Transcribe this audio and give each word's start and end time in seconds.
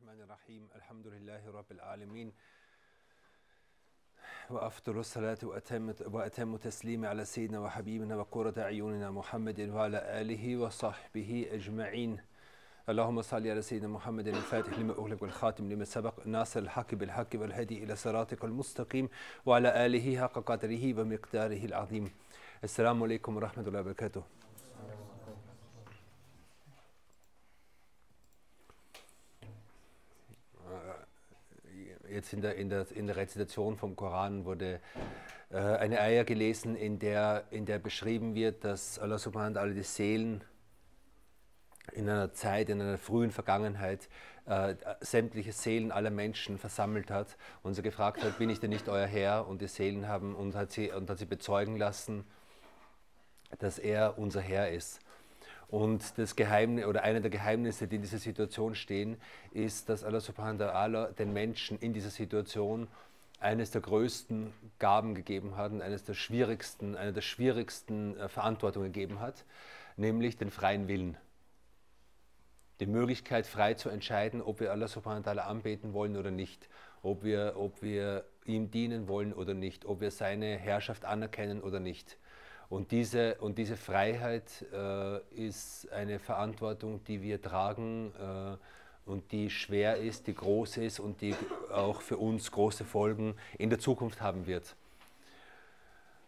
الرحمن 0.00 0.22
الرحيم. 0.22 0.68
الحمد 0.76 1.06
لله 1.06 1.50
رب 1.50 1.72
العالمين. 1.72 2.32
وأفضل 4.50 4.98
الصلاة 4.98 5.38
وأتم, 5.42 5.94
وأتم 6.06 6.56
تسليم 6.56 7.06
على 7.06 7.24
سيدنا 7.24 7.60
وحبيبنا 7.60 8.16
وقرة 8.16 8.54
أعيننا 8.58 9.10
محمد 9.10 9.60
وعلى 9.60 10.20
آله 10.20 10.56
وصحبه 10.56 11.48
أجمعين. 11.52 12.20
اللهم 12.88 13.22
صل 13.22 13.46
على 13.48 13.62
سيدنا 13.62 13.88
محمد 13.88 14.28
الفاتح 14.28 14.78
لما 14.78 14.92
أغلق 14.92 15.22
والخاتم 15.22 15.68
لما 15.68 15.84
سبق 15.84 16.26
ناصر 16.26 16.60
الحق 16.60 16.94
بالحق 16.94 17.28
والهدي 17.34 17.84
إلى 17.84 17.96
صراطك 17.96 18.44
المستقيم 18.44 19.08
وعلى 19.46 19.86
آله 19.86 20.20
حق 20.20 20.38
قدره 20.38 21.00
ومقداره 21.00 21.64
العظيم. 21.64 22.10
السلام 22.64 23.02
عليكم 23.02 23.36
ورحمة 23.36 23.68
الله 23.68 23.80
وبركاته. 23.80 24.39
Jetzt 32.20 32.34
in 32.34 32.42
der, 32.42 32.56
in 32.56 32.68
der, 32.68 32.86
in 32.92 33.06
der 33.06 33.16
Rezitation 33.16 33.76
vom 33.76 33.96
Koran 33.96 34.44
wurde 34.44 34.80
äh, 35.50 35.56
eine 35.56 36.00
Eier 36.00 36.24
gelesen, 36.24 36.76
in 36.76 36.98
der, 36.98 37.44
in 37.50 37.64
der 37.64 37.78
beschrieben 37.78 38.34
wird, 38.34 38.62
dass 38.62 38.98
Allah 38.98 39.16
subhanahu 39.16 39.54
wa 39.54 39.60
ta'ala 39.60 39.72
die 39.72 39.82
Seelen 39.82 40.44
in 41.92 42.08
einer 42.08 42.32
Zeit, 42.34 42.68
in 42.68 42.80
einer 42.80 42.98
frühen 42.98 43.30
Vergangenheit 43.30 44.08
äh, 44.44 44.74
sämtliche 45.00 45.52
Seelen 45.52 45.92
aller 45.92 46.10
Menschen 46.10 46.58
versammelt 46.58 47.10
hat 47.10 47.38
und 47.62 47.74
sie 47.74 47.82
gefragt 47.82 48.22
hat, 48.22 48.38
bin 48.38 48.50
ich 48.50 48.60
denn 48.60 48.70
nicht 48.70 48.88
euer 48.88 49.06
Herr? 49.06 49.48
Und 49.48 49.62
die 49.62 49.68
Seelen 49.68 50.06
haben 50.06 50.34
und 50.34 50.54
hat 50.54 50.72
sie, 50.72 50.90
und 50.90 51.08
hat 51.08 51.18
sie 51.18 51.24
bezeugen 51.24 51.76
lassen, 51.76 52.24
dass 53.58 53.78
er 53.78 54.18
unser 54.18 54.42
Herr 54.42 54.70
ist. 54.70 55.00
Und 55.70 56.18
das 56.18 56.34
Geheimnis 56.34 56.84
oder 56.84 57.04
einer 57.04 57.20
der 57.20 57.30
Geheimnisse, 57.30 57.86
die 57.86 57.96
in 57.96 58.02
dieser 58.02 58.18
Situation 58.18 58.74
stehen, 58.74 59.16
ist, 59.52 59.88
dass 59.88 60.02
Allah 60.02 60.20
subhanahu 60.20 60.58
wa 60.58 60.64
ta'ala 60.64 61.12
den 61.12 61.32
Menschen 61.32 61.78
in 61.78 61.92
dieser 61.92 62.10
Situation 62.10 62.88
eines 63.38 63.70
der 63.70 63.80
größten 63.80 64.52
Gaben 64.80 65.14
gegeben 65.14 65.56
hat 65.56 65.70
und 65.70 65.80
eines 65.80 66.02
der 66.02 66.14
schwierigsten, 66.14 66.96
eine 66.96 67.12
der 67.12 67.20
schwierigsten 67.20 68.16
äh, 68.16 68.28
Verantwortungen 68.28 68.92
gegeben 68.92 69.20
hat, 69.20 69.44
nämlich 69.96 70.36
den 70.36 70.50
freien 70.50 70.88
Willen. 70.88 71.16
Die 72.80 72.86
Möglichkeit, 72.86 73.46
frei 73.46 73.74
zu 73.74 73.90
entscheiden, 73.90 74.42
ob 74.42 74.58
wir 74.58 74.72
Allah 74.72 74.88
subhanahu 74.88 75.24
wa 75.24 75.30
ta'ala 75.30 75.46
anbeten 75.46 75.92
wollen 75.92 76.16
oder 76.16 76.32
nicht, 76.32 76.68
ob 77.02 77.22
wir, 77.22 77.54
ob 77.56 77.80
wir 77.80 78.24
ihm 78.44 78.72
dienen 78.72 79.06
wollen 79.06 79.32
oder 79.32 79.54
nicht, 79.54 79.84
ob 79.84 80.00
wir 80.00 80.10
seine 80.10 80.56
Herrschaft 80.56 81.04
anerkennen 81.04 81.60
oder 81.60 81.78
nicht. 81.78 82.18
Und 82.70 82.92
diese, 82.92 83.34
und 83.40 83.58
diese 83.58 83.76
Freiheit 83.76 84.64
äh, 84.72 85.18
ist 85.34 85.90
eine 85.90 86.20
Verantwortung, 86.20 87.02
die 87.02 87.20
wir 87.20 87.42
tragen 87.42 88.12
äh, 88.16 89.10
und 89.10 89.32
die 89.32 89.50
schwer 89.50 89.96
ist, 89.96 90.28
die 90.28 90.34
groß 90.34 90.76
ist 90.76 91.00
und 91.00 91.20
die 91.20 91.34
auch 91.72 92.00
für 92.00 92.16
uns 92.16 92.52
große 92.52 92.84
Folgen 92.84 93.34
in 93.58 93.70
der 93.70 93.80
Zukunft 93.80 94.20
haben 94.20 94.46
wird. 94.46 94.76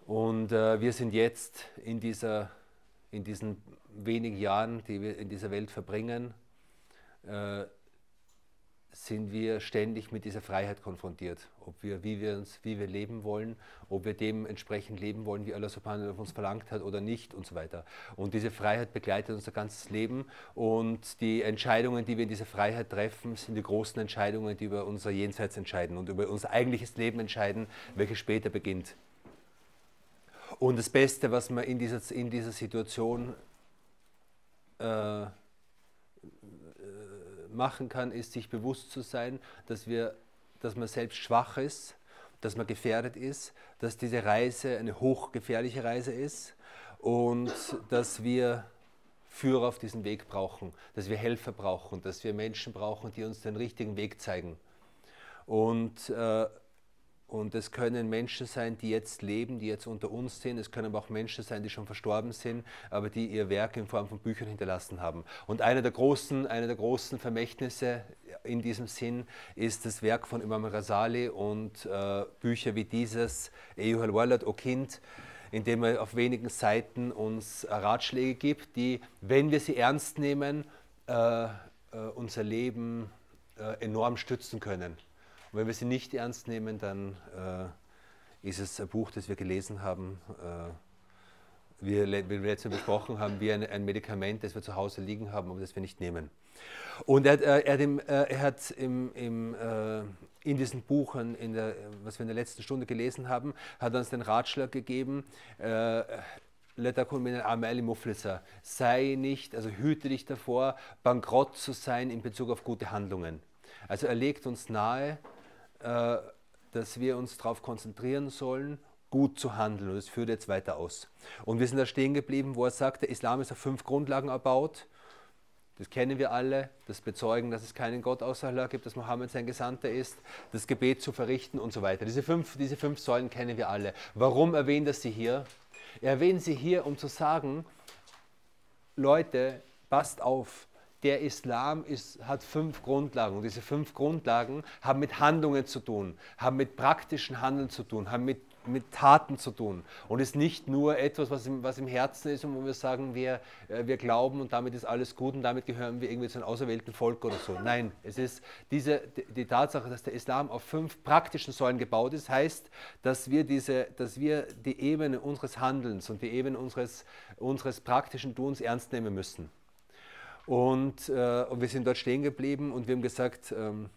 Und 0.05 0.51
äh, 0.51 0.81
wir 0.81 0.93
sind 0.93 1.15
jetzt 1.15 1.65
in, 1.85 2.01
dieser, 2.01 2.51
in 3.13 3.23
diesen 3.23 3.63
wenigen 3.95 4.37
Jahren, 4.37 4.83
die 4.89 5.01
wir 5.01 5.17
in 5.17 5.29
dieser 5.29 5.53
Welt 5.53 5.71
verbringen, 5.71 6.35
äh, 7.25 7.65
sind 8.95 9.33
wir 9.33 9.61
ständig 9.61 10.13
mit 10.13 10.27
dieser 10.27 10.43
Freiheit 10.43 10.83
konfrontiert. 10.83 11.49
Ob 11.65 11.75
wir, 11.83 12.05
wie 12.05 12.21
wir 12.21 12.37
uns, 12.37 12.61
wie 12.63 12.79
wir 12.79 12.87
leben 12.87 13.25
wollen, 13.25 13.57
ob 13.89 14.05
wir 14.05 14.13
dementsprechend 14.13 15.01
leben 15.01 15.25
wollen, 15.25 15.47
wie 15.47 15.55
Allah 15.55 15.71
subhanahu 15.71 16.17
wa 16.17 16.21
uns 16.21 16.33
verlangt 16.33 16.71
hat 16.71 16.83
oder 16.83 17.01
nicht 17.01 17.33
und 17.33 17.47
so 17.47 17.55
weiter. 17.55 17.87
Und 18.17 18.35
diese 18.35 18.51
Freiheit 18.51 18.93
begleitet 18.93 19.35
unser 19.35 19.51
ganzes 19.51 19.89
Leben 19.89 20.27
und 20.55 21.21
die 21.23 21.43
Entscheidungen, 21.43 22.05
die 22.05 22.19
wir 22.19 22.25
in 22.25 22.29
dieser 22.29 22.45
Freiheit 22.45 22.91
treffen, 22.91 23.37
sind 23.37 23.55
die 23.55 23.63
großen 23.63 23.99
Entscheidungen, 24.01 24.57
die 24.59 24.67
über 24.67 24.85
unser 24.87 25.11
Jenseits 25.11 25.57
entscheiden 25.57 25.97
und 25.97 26.11
über 26.11 26.29
unser 26.29 26.51
eigentliches 26.51 26.97
Leben 26.97 27.19
entscheiden, 27.19 27.67
welches 27.95 28.19
später 28.19 28.51
beginnt. 28.51 28.95
Und 30.59 30.79
das 30.79 30.91
Beste, 30.91 31.31
was 31.31 31.49
man 31.49 31.65
in 31.65 31.79
dieser, 31.79 32.01
in 32.15 32.29
dieser 32.29 32.53
Situation 32.53 33.35
äh, 34.79 35.27
machen 37.55 37.89
kann, 37.89 38.13
ist, 38.13 38.33
sich 38.33 38.49
bewusst 38.49 38.91
zu 38.91 39.03
sein, 39.03 39.39
dass, 39.67 39.87
wir, 39.87 40.15
dass 40.61 40.77
man 40.77 40.89
selbst 40.89 41.17
schwach 41.17 41.57
ist, 41.59 41.97
dass 42.41 42.57
man 42.57 42.67
gefährdet 42.67 43.17
ist, 43.17 43.53
dass 43.79 43.97
diese 43.97 44.25
Reise 44.25 44.79
eine 44.79 45.01
hochgefährliche 45.01 45.85
Reise 45.85 46.13
ist 46.13 46.55
und 46.99 47.53
dass 47.89 48.23
wir 48.23 48.65
Führer 49.29 49.69
auf 49.69 49.79
diesem 49.79 50.05
Weg 50.05 50.29
brauchen, 50.29 50.75
dass 50.95 51.09
wir 51.09 51.17
Helfer 51.17 51.53
brauchen, 51.53 52.03
dass 52.03 52.23
wir 52.23 52.35
Menschen 52.35 52.73
brauchen, 52.73 53.13
die 53.13 53.25
uns 53.25 53.41
den 53.41 53.57
richtigen 53.57 53.97
Weg 53.97 54.21
zeigen. 54.21 54.59
Und 55.47 56.11
äh, 56.11 56.47
und 57.33 57.55
es 57.55 57.71
können 57.71 58.11
Menschen 58.11 58.47
sein, 58.47 58.77
die 58.77 58.91
jetzt 58.91 59.23
leben, 59.23 59.59
die 59.59 59.67
jetzt 59.67 59.87
unter 59.87 60.11
uns 60.11 60.43
sind. 60.43 60.59
Es 60.59 60.71
können 60.71 60.89
aber 60.89 60.99
auch 60.99 61.09
Menschen 61.09 61.43
sein, 61.43 61.63
die 61.63 61.71
schon 61.71 61.87
verstorben 61.87 62.33
sind, 62.33 62.63
aber 62.91 63.09
die 63.09 63.27
ihr 63.27 63.49
Werk 63.49 63.79
in 63.79 63.87
Form 63.87 64.07
von 64.07 64.19
Büchern 64.19 64.49
hinterlassen 64.49 65.01
haben. 65.01 65.25
Und 65.47 65.63
eine 65.63 65.81
der 65.81 65.93
großen, 65.93 66.47
eine 66.47 66.67
der 66.67 66.77
großen 66.77 67.19
Vermächtnisse 67.19 68.05
in 68.45 68.61
diesem 68.61 68.87
Sinn 68.87 69.27
ist 69.57 69.87
das 69.87 70.03
Werk 70.03 70.27
von 70.27 70.43
Imam 70.43 70.67
Rasali 70.67 71.31
und 71.31 71.87
äh, 71.87 72.25
Bücher 72.41 72.75
wie 72.75 72.85
dieses, 72.85 73.51
Eyuhal 73.79 74.13
Walad, 74.13 74.47
O 74.47 74.53
Kind, 74.53 75.01
in 75.53 75.65
dem 75.65 75.85
er 75.85 76.03
auf 76.03 76.15
wenigen 76.15 76.51
Seiten 76.51 77.11
uns 77.13 77.67
Ratschläge 77.71 78.35
gibt, 78.35 78.77
die, 78.77 79.01
wenn 79.23 79.51
wir 79.51 79.61
sie 79.61 79.79
ernst 79.79 80.19
nehmen, 80.19 80.67
äh, 81.07 81.45
äh, 81.45 81.49
unser 82.15 82.43
Leben 82.43 83.11
äh, 83.57 83.83
enorm 83.83 84.19
stützen 84.19 84.61
können. 84.61 84.99
Und 85.53 85.59
wenn 85.59 85.67
wir 85.67 85.75
sie 85.75 85.85
nicht 85.85 86.15
ernst 86.15 86.49
nehmen, 86.49 86.79
dann 86.79 87.15
äh, 87.37 88.49
ist 88.49 88.59
es 88.59 88.81
ein 88.81 88.89
Buch, 88.89 89.11
das 89.11 89.29
wir 89.29 89.37
gelesen 89.37 89.83
haben, 89.83 90.19
äh, 90.43 91.85
wie 91.85 91.97
wir 91.97 92.07
letztes 92.41 92.71
Mal 92.71 92.77
besprochen 92.79 93.19
haben, 93.19 93.39
wie 93.39 93.53
ein, 93.53 93.63
ein, 93.67 93.85
Medikament, 93.85 94.43
das 94.45 94.55
wir 94.55 94.63
zu 94.63 94.77
Hause 94.77 95.03
liegen 95.03 95.31
haben, 95.31 95.51
aber 95.51 95.61
das 95.61 95.77
wir 95.77 95.83
nicht 95.83 96.01
nehmen. 96.01 96.31
Und 97.05 97.27
er, 97.27 97.41
äh, 97.43 97.67
er, 97.67 97.79
im, 97.81 98.01
äh, 98.01 98.05
er 98.05 98.41
hat 98.41 98.71
im, 98.71 99.13
im, 99.15 99.55
äh, 99.55 100.01
in 100.43 100.57
diesen 100.57 100.81
Buchen, 100.81 101.35
in 101.35 101.53
der, 101.53 101.75
was 102.03 102.19
wir 102.19 102.25
in 102.25 102.29
der 102.29 102.35
letzten 102.35 102.63
Stunde 102.63 102.87
gelesen 102.87 103.29
haben, 103.29 103.53
hat 103.79 103.93
er 103.93 103.99
uns 103.99 104.09
den 104.09 104.23
Ratschlag 104.23 104.73
gegeben, 104.73 105.25
äh, 105.59 106.03
sei 108.63 109.15
nicht, 109.19 109.55
also 109.55 109.69
hüte 109.69 110.09
dich 110.09 110.25
davor, 110.25 110.77
bankrott 111.03 111.57
zu 111.59 111.73
sein 111.73 112.11
in 112.11 112.23
Bezug 112.23 112.49
auf 112.49 112.65
gute 112.65 112.91
Handlungen. 112.91 113.41
Also 113.89 114.07
er 114.07 114.15
legt 114.15 114.47
uns 114.47 114.71
nahe, 114.71 115.19
äh, 115.83 116.19
dass 116.73 116.99
wir 117.01 117.17
uns 117.17 117.37
darauf 117.37 117.63
konzentrieren 117.63 118.31
sollen, 118.31 118.79
gut 119.11 119.39
zu 119.39 119.57
handeln. 119.57 119.91
Und 119.91 119.97
das 119.97 120.09
führt 120.09 120.29
jetzt 120.29 120.49
weiter 120.49 120.77
aus. 120.77 121.09
Und 121.45 121.61
wir 121.61 121.69
sind 121.69 121.79
da 121.79 121.87
stehen 121.87 122.15
geblieben, 122.15 122.57
wo 122.57 122.65
er 122.65 122.71
sagt, 122.71 123.03
der 123.03 123.11
Islam 123.11 123.41
ist 123.41 123.53
auf 123.53 123.59
fünf 123.59 123.85
Grundlagen 123.85 124.29
erbaut. 124.29 124.87
Das 125.79 125.91
kennen 125.91 126.19
wir 126.19 126.33
alle, 126.33 126.71
das 126.87 127.01
Bezeugen, 127.01 127.51
dass 127.51 127.63
es 127.63 127.75
keinen 127.75 128.03
Gott 128.03 128.23
außer 128.23 128.49
Allah 128.49 128.67
gibt, 128.67 128.87
dass 128.87 128.97
Mohammed 128.97 129.31
sein 129.31 129.47
Gesandter 129.47 129.91
ist, 129.91 130.17
das 130.53 130.67
Gebet 130.67 131.03
zu 131.03 131.13
verrichten 131.13 131.59
und 131.59 131.73
so 131.73 131.83
weiter. 131.83 132.05
Diese 132.05 132.23
fünf, 132.23 132.57
diese 132.57 132.77
fünf 132.77 132.99
Säulen 132.99 133.31
kennen 133.31 133.57
wir 133.57 133.69
alle. 133.69 133.95
Warum 134.15 134.55
erwähnt 134.55 134.87
er 134.87 134.95
sie 134.95 135.11
hier? 135.11 135.45
Er 136.01 136.13
erwähnt 136.13 136.43
sie 136.43 136.55
hier, 136.55 136.87
um 136.87 136.97
zu 136.97 137.09
sagen, 137.09 137.65
Leute, 138.97 139.63
passt 139.89 140.23
auf, 140.23 140.67
der 141.03 141.21
Islam 141.21 141.85
ist, 141.85 142.23
hat 142.25 142.45
fünf 142.45 142.83
Grundlagen 142.83 143.37
und 143.37 143.43
diese 143.43 143.61
fünf 143.61 143.93
Grundlagen 143.93 144.63
haben 144.81 145.01
mit 145.01 145.19
Handlungen 145.19 145.67
zu 145.67 145.81
tun, 145.81 146.17
haben 146.39 146.57
mit 146.57 146.77
praktischen 146.77 147.41
Handeln 147.41 147.71
zu 147.71 147.83
tun, 147.83 148.11
haben 148.11 148.25
mit, 148.25 148.41
mit 148.67 148.93
Taten 148.93 149.37
zu 149.37 149.51
tun 149.51 149.83
und 150.07 150.21
ist 150.21 150.37
nicht 150.37 150.69
nur 150.69 150.99
etwas, 150.99 151.29
was 151.31 151.47
im, 151.47 151.65
was 151.65 151.79
im 151.79 151.89
Herzen 151.89 152.31
ist 152.31 152.45
und 152.45 152.55
wo 152.55 152.65
wir 152.65 152.75
sagen, 152.75 153.17
wir, 153.17 153.41
äh, 153.67 153.87
wir 153.87 153.97
glauben 153.97 154.41
und 154.41 154.53
damit 154.53 154.75
ist 154.75 154.85
alles 154.85 155.17
gut 155.17 155.35
und 155.35 155.43
damit 155.43 155.67
gehören 155.67 156.01
wir 156.01 156.09
irgendwie 156.09 156.29
zu 156.29 156.39
einem 156.39 156.47
auserwählten 156.47 156.93
Volk 156.93 157.25
oder 157.25 157.37
so. 157.37 157.59
Nein, 157.59 157.91
es 158.05 158.19
ist 158.19 158.41
diese, 158.71 159.03
die 159.35 159.47
Tatsache, 159.47 159.89
dass 159.89 160.05
der 160.05 160.13
Islam 160.13 160.51
auf 160.51 160.63
fünf 160.63 161.03
praktischen 161.03 161.53
Säulen 161.53 161.79
gebaut 161.79 162.15
ist, 162.15 162.29
heißt, 162.29 162.71
dass 163.03 163.29
wir, 163.29 163.43
diese, 163.43 163.89
dass 163.97 164.21
wir 164.21 164.43
die 164.65 164.81
Ebene 164.81 165.19
unseres 165.19 165.59
Handelns 165.59 166.11
und 166.11 166.23
die 166.23 166.31
Ebene 166.31 166.57
unseres, 166.57 167.05
unseres 167.39 167.81
praktischen 167.81 168.37
Tuns 168.37 168.61
ernst 168.61 168.93
nehmen 168.93 169.13
müssen. 169.13 169.51
Und, 170.47 171.09
äh, 171.09 171.45
und 171.45 171.61
wir 171.61 171.69
sind 171.69 171.87
dort 171.87 171.99
stehen 171.99 172.23
geblieben 172.23 172.73
und 172.73 172.89
wir 172.89 172.95
haben 172.95 173.03
gesagt, 173.03 173.55
ähm, 173.57 173.91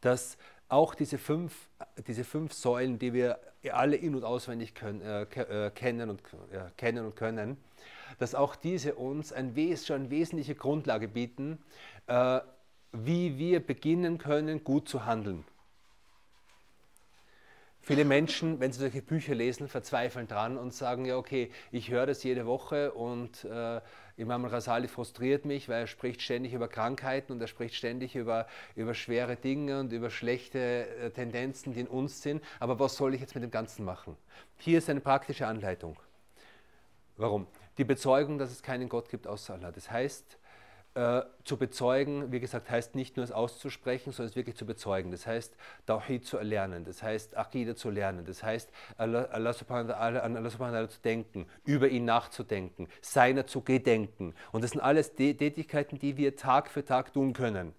dass 0.00 0.36
auch 0.68 0.94
diese 0.94 1.18
fünf, 1.18 1.68
diese 2.06 2.24
fünf 2.24 2.52
Säulen, 2.52 2.98
die 2.98 3.12
wir 3.14 3.38
alle 3.72 3.96
in- 3.96 4.14
und 4.14 4.24
auswendig 4.24 4.74
können, 4.74 5.00
äh, 5.00 5.22
äh, 5.22 5.70
kennen, 5.70 6.10
und, 6.10 6.22
ja, 6.52 6.70
kennen 6.76 7.06
und 7.06 7.16
können, 7.16 7.56
dass 8.18 8.34
auch 8.34 8.56
diese 8.56 8.94
uns 8.94 9.32
ein 9.32 9.56
Wes 9.56 9.86
schon 9.86 9.96
eine 9.96 10.10
wesentliche 10.10 10.54
Grundlage 10.54 11.08
bieten, 11.08 11.58
äh, 12.06 12.40
wie 12.92 13.38
wir 13.38 13.60
beginnen 13.60 14.18
können, 14.18 14.64
gut 14.64 14.88
zu 14.88 15.06
handeln. 15.06 15.44
Viele 17.88 18.04
Menschen, 18.04 18.60
wenn 18.60 18.70
sie 18.70 18.80
solche 18.80 19.00
Bücher 19.00 19.34
lesen, 19.34 19.66
verzweifeln 19.66 20.28
dran 20.28 20.58
und 20.58 20.74
sagen, 20.74 21.06
ja 21.06 21.16
okay, 21.16 21.50
ich 21.72 21.90
höre 21.90 22.04
das 22.04 22.22
jede 22.22 22.44
Woche 22.44 22.92
und 22.92 23.44
äh, 23.44 23.80
Imam 24.18 24.44
al-Rasali 24.44 24.88
frustriert 24.88 25.46
mich, 25.46 25.70
weil 25.70 25.80
er 25.80 25.86
spricht 25.86 26.20
ständig 26.20 26.52
über 26.52 26.68
Krankheiten 26.68 27.32
und 27.32 27.40
er 27.40 27.46
spricht 27.46 27.74
ständig 27.74 28.14
über, 28.14 28.46
über 28.76 28.92
schwere 28.92 29.36
Dinge 29.36 29.80
und 29.80 29.90
über 29.90 30.10
schlechte 30.10 30.58
äh, 30.58 31.10
Tendenzen, 31.12 31.72
die 31.72 31.80
in 31.80 31.86
uns 31.86 32.20
sind. 32.20 32.44
Aber 32.60 32.78
was 32.78 32.94
soll 32.94 33.14
ich 33.14 33.22
jetzt 33.22 33.34
mit 33.34 33.42
dem 33.42 33.50
Ganzen 33.50 33.86
machen? 33.86 34.18
Hier 34.58 34.76
ist 34.76 34.90
eine 34.90 35.00
praktische 35.00 35.46
Anleitung. 35.46 35.98
Warum? 37.16 37.46
Die 37.78 37.84
Bezeugung, 37.84 38.36
dass 38.36 38.50
es 38.50 38.62
keinen 38.62 38.90
Gott 38.90 39.08
gibt 39.08 39.26
außer 39.26 39.54
Allah. 39.54 39.72
Das 39.72 39.90
heißt, 39.90 40.36
äh, 40.98 41.22
zu 41.44 41.56
bezeugen, 41.56 42.32
wie 42.32 42.40
gesagt, 42.40 42.70
heißt 42.70 42.96
nicht 42.96 43.16
nur 43.16 43.22
es 43.22 43.30
auszusprechen, 43.30 44.10
sondern 44.10 44.30
es 44.30 44.36
wirklich 44.36 44.56
zu 44.56 44.66
bezeugen. 44.66 45.12
Das 45.12 45.28
heißt, 45.28 45.54
Tawhid 45.86 46.26
zu 46.26 46.38
erlernen, 46.38 46.84
das 46.84 47.04
heißt, 47.04 47.36
Aqidah 47.36 47.76
zu 47.76 47.90
lernen, 47.90 48.24
das 48.24 48.42
heißt, 48.42 48.72
Allah, 48.96 49.28
Allah 49.30 49.52
subhanahu 49.52 49.90
wa 49.90 49.94
ta'ala 49.94 50.88
zu 50.88 51.00
denken, 51.00 51.46
über 51.64 51.86
ihn 51.88 52.04
nachzudenken, 52.04 52.88
seiner 53.00 53.46
zu 53.46 53.60
gedenken. 53.60 54.34
Und 54.50 54.64
das 54.64 54.72
sind 54.72 54.80
alles 54.80 55.14
Tätigkeiten, 55.14 56.00
die 56.00 56.16
wir 56.16 56.34
Tag 56.34 56.68
für 56.68 56.84
Tag 56.84 57.12
tun 57.12 57.32
können. 57.32 57.74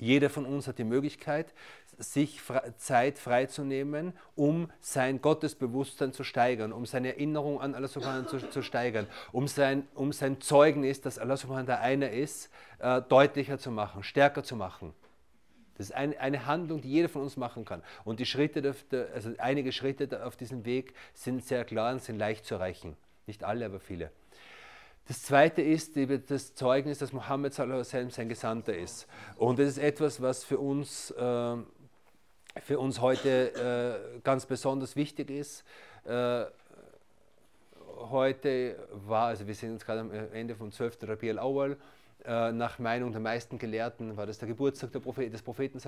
Jeder 0.00 0.30
von 0.30 0.46
uns 0.46 0.66
hat 0.66 0.78
die 0.78 0.84
Möglichkeit, 0.84 1.52
sich 1.98 2.40
Zeit 2.76 3.18
freizunehmen, 3.18 4.12
um 4.36 4.70
sein 4.80 5.20
Gottesbewusstsein 5.20 6.12
zu 6.12 6.22
steigern, 6.24 6.72
um 6.72 6.86
seine 6.86 7.08
Erinnerung 7.08 7.60
an 7.60 7.74
Allah 7.74 7.88
subhanahu 7.88 8.26
zu, 8.26 8.38
zu 8.50 8.62
steigern, 8.62 9.06
um 9.32 9.48
sein, 9.48 9.86
um 9.94 10.12
sein 10.12 10.40
Zeugnis, 10.40 11.00
dass 11.00 11.18
Allah 11.18 11.36
subhanahu 11.36 11.66
der 11.66 11.80
eine 11.80 12.10
ist, 12.10 12.50
äh, 12.78 13.02
deutlicher 13.02 13.58
zu 13.58 13.70
machen, 13.70 14.04
stärker 14.04 14.44
zu 14.44 14.54
machen. 14.54 14.94
Das 15.76 15.90
ist 15.90 15.94
ein, 15.94 16.18
eine 16.18 16.46
Handlung, 16.46 16.80
die 16.80 16.90
jeder 16.90 17.08
von 17.08 17.22
uns 17.22 17.36
machen 17.36 17.64
kann. 17.64 17.82
Und 18.04 18.18
die 18.18 18.26
Schritte, 18.26 18.74
also 19.14 19.30
einige 19.38 19.70
Schritte 19.70 20.24
auf 20.26 20.36
diesem 20.36 20.64
Weg 20.64 20.92
sind 21.14 21.44
sehr 21.44 21.64
klar 21.64 21.92
und 21.92 22.02
sind 22.02 22.18
leicht 22.18 22.44
zu 22.46 22.54
erreichen. 22.54 22.96
Nicht 23.26 23.44
alle, 23.44 23.66
aber 23.66 23.78
viele. 23.78 24.10
Das 25.08 25.22
zweite 25.22 25.62
ist 25.62 25.96
das 26.28 26.54
Zeugnis, 26.54 26.98
dass 26.98 27.12
Mohammed 27.12 27.54
sein 27.54 28.28
Gesandter 28.28 28.76
ist. 28.76 29.08
Und 29.36 29.58
das 29.58 29.68
ist 29.68 29.78
etwas, 29.78 30.20
was 30.20 30.44
für 30.44 30.58
uns 30.58 31.10
äh, 31.12 31.56
für 32.60 32.78
uns 32.78 33.00
heute 33.00 34.10
äh, 34.16 34.20
ganz 34.20 34.46
besonders 34.46 34.96
wichtig 34.96 35.30
ist. 35.30 35.64
Äh, 36.04 36.44
heute 38.10 38.76
war, 38.92 39.28
also 39.28 39.46
wir 39.46 39.54
sind 39.54 39.72
jetzt 39.72 39.86
gerade 39.86 40.00
am 40.00 40.12
Ende 40.12 40.54
vom 40.54 40.70
12. 40.70 40.98
Rabi 41.02 41.30
al-Awwal, 41.30 41.72
äh, 41.72 41.76
nach 42.26 42.78
Meinung 42.78 43.12
der 43.12 43.20
meisten 43.20 43.58
Gelehrten 43.58 44.16
war 44.16 44.26
das 44.26 44.38
der 44.38 44.48
Geburtstag 44.48 44.90
Prophet, 45.02 45.32
des 45.32 45.42
Propheten 45.42 45.78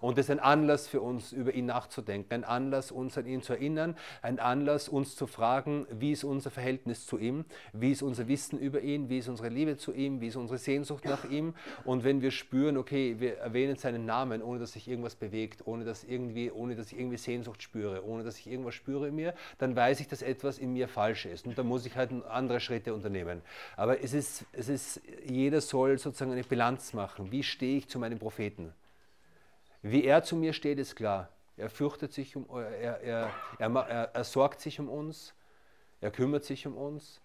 und 0.00 0.18
es 0.18 0.26
ist 0.26 0.30
ein 0.30 0.40
Anlass 0.40 0.86
für 0.86 1.00
uns, 1.00 1.32
über 1.32 1.52
ihn 1.52 1.66
nachzudenken, 1.66 2.32
ein 2.32 2.44
Anlass, 2.44 2.92
uns 2.92 3.16
an 3.18 3.26
ihn 3.26 3.42
zu 3.42 3.54
erinnern, 3.54 3.96
ein 4.22 4.38
Anlass, 4.38 4.88
uns 4.88 5.16
zu 5.16 5.26
fragen, 5.26 5.86
wie 5.90 6.12
ist 6.12 6.24
unser 6.24 6.50
Verhältnis 6.50 7.06
zu 7.06 7.18
ihm, 7.18 7.44
wie 7.72 7.92
ist 7.92 8.02
unser 8.02 8.28
Wissen 8.28 8.58
über 8.58 8.80
ihn, 8.80 9.08
wie 9.08 9.18
ist 9.18 9.28
unsere 9.28 9.48
Liebe 9.48 9.76
zu 9.76 9.92
ihm, 9.92 10.20
wie 10.20 10.28
ist 10.28 10.36
unsere 10.36 10.58
Sehnsucht 10.58 11.04
nach 11.04 11.28
ihm? 11.28 11.54
Und 11.84 12.04
wenn 12.04 12.20
wir 12.22 12.30
spüren, 12.30 12.76
okay, 12.76 13.16
wir 13.18 13.38
erwähnen 13.38 13.76
seinen 13.76 14.04
Namen, 14.04 14.42
ohne 14.42 14.58
dass 14.58 14.72
sich 14.72 14.88
irgendwas 14.88 15.14
bewegt, 15.14 15.66
ohne 15.66 15.84
dass, 15.84 16.04
irgendwie, 16.04 16.50
ohne 16.50 16.76
dass 16.76 16.92
ich 16.92 16.98
irgendwie 16.98 17.16
Sehnsucht 17.16 17.62
spüre, 17.62 18.04
ohne 18.04 18.24
dass 18.24 18.38
ich 18.38 18.46
irgendwas 18.46 18.74
spüre 18.74 19.08
in 19.08 19.14
mir, 19.14 19.34
dann 19.58 19.74
weiß 19.74 20.00
ich, 20.00 20.08
dass 20.08 20.22
etwas 20.22 20.58
in 20.58 20.72
mir 20.72 20.88
falsch 20.88 21.26
ist. 21.26 21.46
Und 21.46 21.58
dann 21.58 21.66
muss 21.66 21.86
ich 21.86 21.96
halt 21.96 22.10
andere 22.28 22.60
Schritte 22.60 22.94
unternehmen. 22.94 23.42
Aber 23.76 24.02
es 24.02 24.12
ist, 24.12 24.44
es 24.52 24.68
ist 24.68 25.00
jeder 25.46 25.60
soll 25.60 25.96
sozusagen 25.96 26.32
eine 26.32 26.42
Bilanz 26.42 26.92
machen. 26.92 27.30
Wie 27.30 27.44
stehe 27.44 27.78
ich 27.78 27.88
zu 27.88 28.00
meinem 28.00 28.18
Propheten? 28.18 28.74
Wie 29.80 30.04
er 30.04 30.24
zu 30.24 30.34
mir 30.34 30.52
steht, 30.52 30.80
ist 30.80 30.96
klar. 30.96 31.28
Er 31.56 31.70
fürchtet 31.70 32.12
sich 32.12 32.34
um, 32.34 32.46
er, 32.50 33.00
er, 33.00 33.30
er, 33.58 34.10
er 34.12 34.24
sorgt 34.24 34.60
sich 34.60 34.80
um 34.80 34.88
uns, 34.88 35.34
er 36.00 36.10
kümmert 36.10 36.44
sich 36.44 36.66
um 36.66 36.76
uns, 36.76 37.20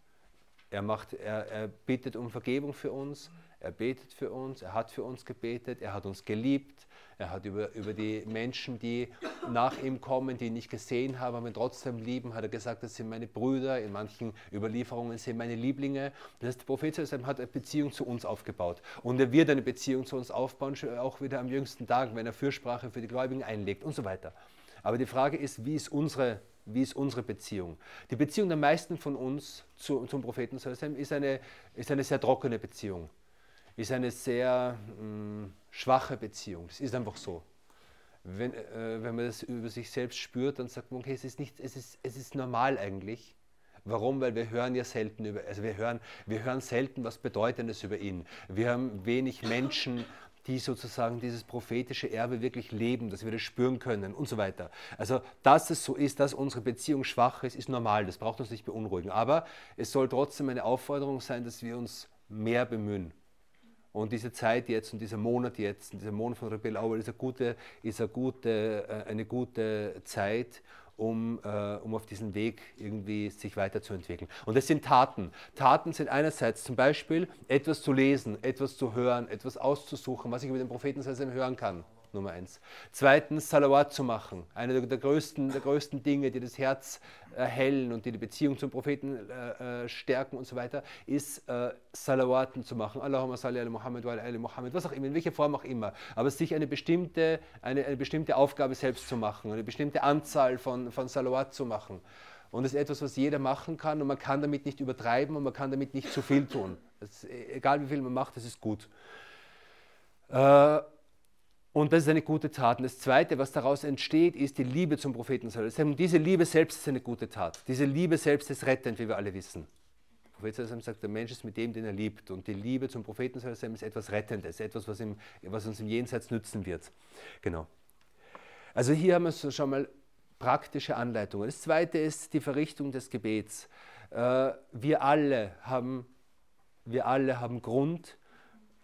er, 0.70 0.84
macht, 0.84 1.14
er, 1.14 1.48
er 1.48 1.68
bittet 1.68 2.16
um 2.16 2.30
Vergebung 2.30 2.74
für 2.74 2.92
uns, 2.92 3.32
er 3.62 3.72
betet 3.72 4.12
für 4.14 4.32
uns, 4.32 4.62
er 4.62 4.74
hat 4.74 4.92
für 4.92 5.04
uns 5.04 5.26
gebetet, 5.26 5.82
er 5.82 5.94
hat 5.94 6.06
uns 6.06 6.26
geliebt, 6.26 6.88
er 7.22 7.30
hat 7.30 7.46
über, 7.46 7.72
über 7.76 7.94
die 7.94 8.24
Menschen, 8.26 8.80
die 8.80 9.08
nach 9.52 9.78
ihm 9.84 10.02
kommen, 10.02 10.38
die 10.40 10.48
ihn 10.48 10.54
nicht 10.54 10.72
gesehen 10.72 11.20
haben, 11.20 11.36
aber 11.36 11.48
ihn 11.48 11.54
trotzdem 11.54 12.00
lieben, 12.00 12.34
hat 12.34 12.44
er 12.44 12.50
gesagt, 12.50 12.82
das 12.82 12.96
sind 12.96 13.10
meine 13.10 13.28
Brüder, 13.28 13.80
in 13.80 13.92
manchen 13.92 14.34
Überlieferungen 14.52 15.20
sind 15.20 15.38
meine 15.38 15.54
Lieblinge. 15.54 16.12
Das 16.40 16.48
heißt, 16.48 16.62
der 16.62 16.66
Prophet 16.66 16.98
hat 16.98 17.38
eine 17.38 17.48
Beziehung 17.48 17.92
zu 17.92 18.08
uns 18.08 18.26
aufgebaut. 18.26 18.82
Und 19.04 19.20
er 19.20 19.32
wird 19.32 19.52
eine 19.52 19.62
Beziehung 19.62 20.08
zu 20.08 20.18
uns 20.18 20.32
aufbauen, 20.32 20.76
auch 20.98 21.22
wieder 21.22 21.40
am 21.40 21.48
jüngsten 21.48 21.86
Tag, 21.86 22.16
wenn 22.16 22.26
er 22.26 22.34
Fürsprache 22.34 22.90
für 22.90 23.02
die 23.02 23.08
Gläubigen 23.08 23.44
einlegt 23.44 23.84
und 23.84 23.94
so 23.94 24.04
weiter. 24.04 24.34
Aber 24.82 24.98
die 24.98 25.06
Frage 25.06 25.38
ist, 25.38 25.64
wie 25.64 25.76
ist 25.76 25.92
unsere 25.92 26.42
wie 26.66 26.84
ist 26.84 26.96
unsere 26.96 27.24
Beziehung? 27.24 27.78
Die 28.12 28.16
Beziehung 28.16 28.48
der 28.48 28.58
meisten 28.58 28.96
von 28.96 29.16
uns 29.16 29.64
zu, 29.78 30.06
zum 30.06 30.22
Propheten 30.22 30.58
ist 30.58 31.12
eine, 31.12 31.40
ist 31.74 31.92
eine 31.92 32.04
sehr 32.04 32.22
trockene 32.22 32.60
Beziehung 32.60 33.10
ist 33.82 33.92
eine 33.92 34.12
sehr 34.12 34.78
mh, 35.00 35.04
mm, 35.04 35.54
schwache 35.72 36.18
Beziehung. 36.18 36.68
Das 36.68 36.80
ist 36.80 36.96
einfach 36.96 37.16
so. 37.16 37.44
Wenn, 38.24 38.54
äh, 38.54 39.02
wenn 39.02 39.16
man 39.16 39.26
das 39.26 39.44
über 39.44 39.70
sich 39.70 39.90
selbst 39.90 40.20
spürt, 40.20 40.60
dann 40.60 40.68
sagt 40.68 40.92
man, 40.92 41.02
okay, 41.02 41.14
es 41.14 41.24
ist, 41.24 41.40
nicht, 41.40 41.60
es 41.60 41.76
ist, 41.76 41.98
es 42.04 42.16
ist 42.18 42.36
normal 42.36 42.78
eigentlich. 42.78 43.36
Warum? 43.84 44.22
Weil 44.22 44.36
wir 44.36 44.50
hören 44.52 44.76
ja 44.76 44.84
selten 44.84 45.26
über, 45.26 45.42
also 45.48 45.64
wir 45.64 45.76
hören, 45.76 46.00
wir 46.28 46.44
hören 46.44 46.62
selten 46.62 47.04
was 47.04 47.18
Bedeutendes 47.18 47.84
über 47.84 47.98
ihn. 47.98 48.28
Wir 48.48 48.70
haben 48.70 49.06
wenig 49.06 49.42
Menschen, 49.42 50.06
die 50.48 50.60
sozusagen 50.60 51.20
dieses 51.20 51.44
prophetische 51.44 52.12
Erbe 52.12 52.42
wirklich 52.42 52.72
leben, 52.72 53.10
dass 53.10 53.26
wir 53.26 53.32
das 53.32 53.42
spüren 53.42 53.80
können 53.80 54.14
und 54.14 54.28
so 54.28 54.38
weiter. 54.38 54.70
Also, 54.98 55.22
dass 55.42 55.70
es 55.70 55.84
so 55.84 55.96
ist, 55.96 56.20
dass 56.20 56.34
unsere 56.34 56.62
Beziehung 56.62 57.04
schwach 57.04 57.44
ist, 57.44 57.56
ist 57.56 57.70
normal, 57.70 58.06
das 58.06 58.18
braucht 58.18 58.40
uns 58.40 58.52
nicht 58.52 58.66
beunruhigen. 58.66 59.10
Aber 59.10 59.46
es 59.78 59.92
soll 59.92 60.10
trotzdem 60.10 60.50
eine 60.50 60.64
Aufforderung 60.64 61.22
sein, 61.22 61.44
dass 61.44 61.64
wir 61.64 61.78
uns 61.78 62.08
mehr 62.30 62.66
bemühen. 62.66 63.14
Und 63.94 64.12
diese 64.14 64.32
Zeit 64.32 64.70
jetzt 64.70 64.94
und 64.94 65.00
dieser 65.00 65.18
Monat 65.18 65.58
jetzt, 65.58 65.94
dieser 65.94 66.12
Monat 66.12 66.38
von 66.38 66.50
Rebell 66.50 66.78
Auer 66.78 66.98
ist, 66.98 67.08
eine 67.10 67.18
gute, 67.18 67.56
ist 67.84 68.00
eine, 68.00 68.10
gute, 68.10 68.86
äh, 68.88 69.10
eine 69.10 69.26
gute 69.26 70.02
Zeit, 70.06 70.62
um, 70.96 71.40
äh, 71.44 71.76
um 71.78 71.96
auf 71.96 72.06
diesen 72.06 72.34
Weg 72.34 72.62
irgendwie 72.78 73.30
sich 73.30 73.58
weiterzuentwickeln. 73.58 74.30
Und 74.46 74.56
das 74.56 74.68
sind 74.68 74.86
Taten. 74.86 75.32
Taten 75.56 75.94
sind 75.94 76.10
einerseits 76.10 76.64
zum 76.64 76.76
Beispiel 76.76 77.28
etwas 77.48 77.82
zu 77.82 77.92
lesen, 77.92 78.42
etwas 78.44 78.78
zu 78.78 78.94
hören, 78.94 79.28
etwas 79.28 79.58
auszusuchen, 79.58 80.32
was 80.32 80.44
ich 80.44 80.50
über 80.50 80.60
den 80.60 80.70
Propheten 80.70 81.04
hören 81.04 81.56
kann. 81.56 81.84
Nummer 82.14 82.32
eins. 82.32 82.60
Zweitens, 82.92 83.50
Salawat 83.50 83.94
zu 83.94 84.04
machen. 84.04 84.44
Eine 84.54 84.86
der 84.86 84.98
größten, 84.98 85.52
der 85.52 85.62
größten 85.62 86.04
Dinge, 86.04 86.32
die 86.32 86.40
das 86.40 86.58
Herz 86.58 87.00
erhellen 87.36 87.92
und 87.94 88.06
die 88.06 88.12
die 88.12 88.18
Beziehung 88.18 88.58
zum 88.58 88.70
Propheten 88.70 89.30
äh, 89.30 89.84
äh, 89.84 89.90
stärken 89.90 90.38
und 90.38 90.46
so 90.46 90.56
weiter, 90.56 90.84
ist 91.06 91.48
äh, 91.48 91.72
Salawaten 91.94 92.64
zu 92.64 92.76
machen. 92.76 93.02
Allahumma 93.02 93.38
salli 93.38 93.60
ala 93.60 93.70
Muhammad 93.70 94.04
wa 94.04 94.12
ala 94.12 94.38
Muhammad, 94.38 94.74
was 94.74 94.86
auch 94.86 94.92
immer, 94.92 95.08
in 95.08 95.14
welcher 95.14 95.32
Form 95.32 95.56
auch 95.56 95.64
immer. 95.64 95.94
Aber 96.16 96.30
sich 96.30 96.54
eine 96.54 96.68
bestimmte, 96.68 97.40
eine, 97.62 97.86
eine 97.86 97.98
bestimmte 97.98 98.36
Aufgabe 98.36 98.76
selbst 98.76 99.08
zu 99.08 99.16
machen, 99.16 99.52
eine 99.52 99.64
bestimmte 99.64 100.04
Anzahl 100.04 100.58
von, 100.58 100.92
von 100.92 101.08
Salawat 101.08 101.54
zu 101.54 101.66
machen. 101.66 102.02
Und 102.52 102.64
das 102.64 102.74
ist 102.74 102.80
etwas, 102.80 103.02
was 103.02 103.16
jeder 103.16 103.40
machen 103.40 103.78
kann 103.78 104.02
und 104.02 104.08
man 104.08 104.20
kann 104.20 104.42
damit 104.42 104.66
nicht 104.66 104.82
übertreiben 104.82 105.38
und 105.38 105.44
man 105.44 105.54
kann 105.54 105.72
damit 105.72 105.94
nicht 105.94 106.12
zu 106.12 106.22
viel 106.22 106.46
tun. 106.46 106.78
Das, 107.00 107.24
egal 107.24 107.82
wie 107.82 107.88
viel 107.88 108.02
man 108.02 108.14
macht, 108.14 108.36
das 108.36 108.44
ist 108.44 108.60
gut. 108.60 108.90
Äh, 110.28 110.80
und 111.92 111.96
das 111.98 112.04
ist 112.04 112.10
eine 112.10 112.22
gute 112.22 112.50
Tat. 112.50 112.78
Und 112.78 112.84
das 112.84 113.00
Zweite, 113.00 113.38
was 113.38 113.52
daraus 113.52 113.84
entsteht, 113.84 114.38
ist 114.38 114.58
die 114.58 114.64
Liebe 114.64 114.98
zum 114.98 115.12
Propheten. 115.12 115.52
Diese 115.98 116.18
Liebe 116.18 116.46
selbst 116.46 116.80
ist 116.80 116.88
eine 116.88 117.02
gute 117.02 117.28
Tat. 117.28 117.62
Diese 117.68 117.84
Liebe 117.84 118.18
selbst 118.18 118.50
ist 118.50 118.66
rettend, 118.66 118.98
wie 118.98 119.10
wir 119.10 119.18
alle 119.18 119.34
wissen. 119.34 119.68
Der 120.24 120.30
Prophet 120.54 120.84
sagt, 120.84 121.04
der 121.04 121.10
Mensch 121.10 121.34
ist 121.34 121.44
mit 121.44 121.58
dem, 121.58 121.74
den 121.74 121.84
er 121.84 121.92
liebt. 121.92 122.32
Und 122.32 122.48
die 122.48 122.54
Liebe 122.54 122.88
zum 122.88 123.04
Propheten 123.04 123.40
ist 123.40 123.84
etwas 123.84 124.10
Rettendes, 124.10 124.62
etwas, 124.62 124.88
was, 124.88 125.02
ihm, 125.02 125.18
was 125.42 125.68
uns 125.68 125.82
im 125.82 125.88
Jenseits 125.88 126.32
nützen 126.32 126.66
wird. 126.66 126.90
Genau. 127.42 127.68
Also 128.74 128.94
hier 128.94 129.16
haben 129.16 129.26
wir 129.26 129.52
schon 129.52 129.70
mal 129.70 129.90
praktische 130.40 130.96
Anleitungen. 130.96 131.50
Das 131.50 131.60
Zweite 131.60 131.98
ist 131.98 132.32
die 132.32 132.40
Verrichtung 132.40 132.94
des 132.94 133.10
Gebets. 133.10 133.68
Äh, 134.12 134.52
wir 134.72 135.02
alle 135.02 135.56
haben, 135.64 136.06
wir 136.86 137.06
alle 137.06 137.42
haben 137.42 137.62
Grund, 137.62 138.16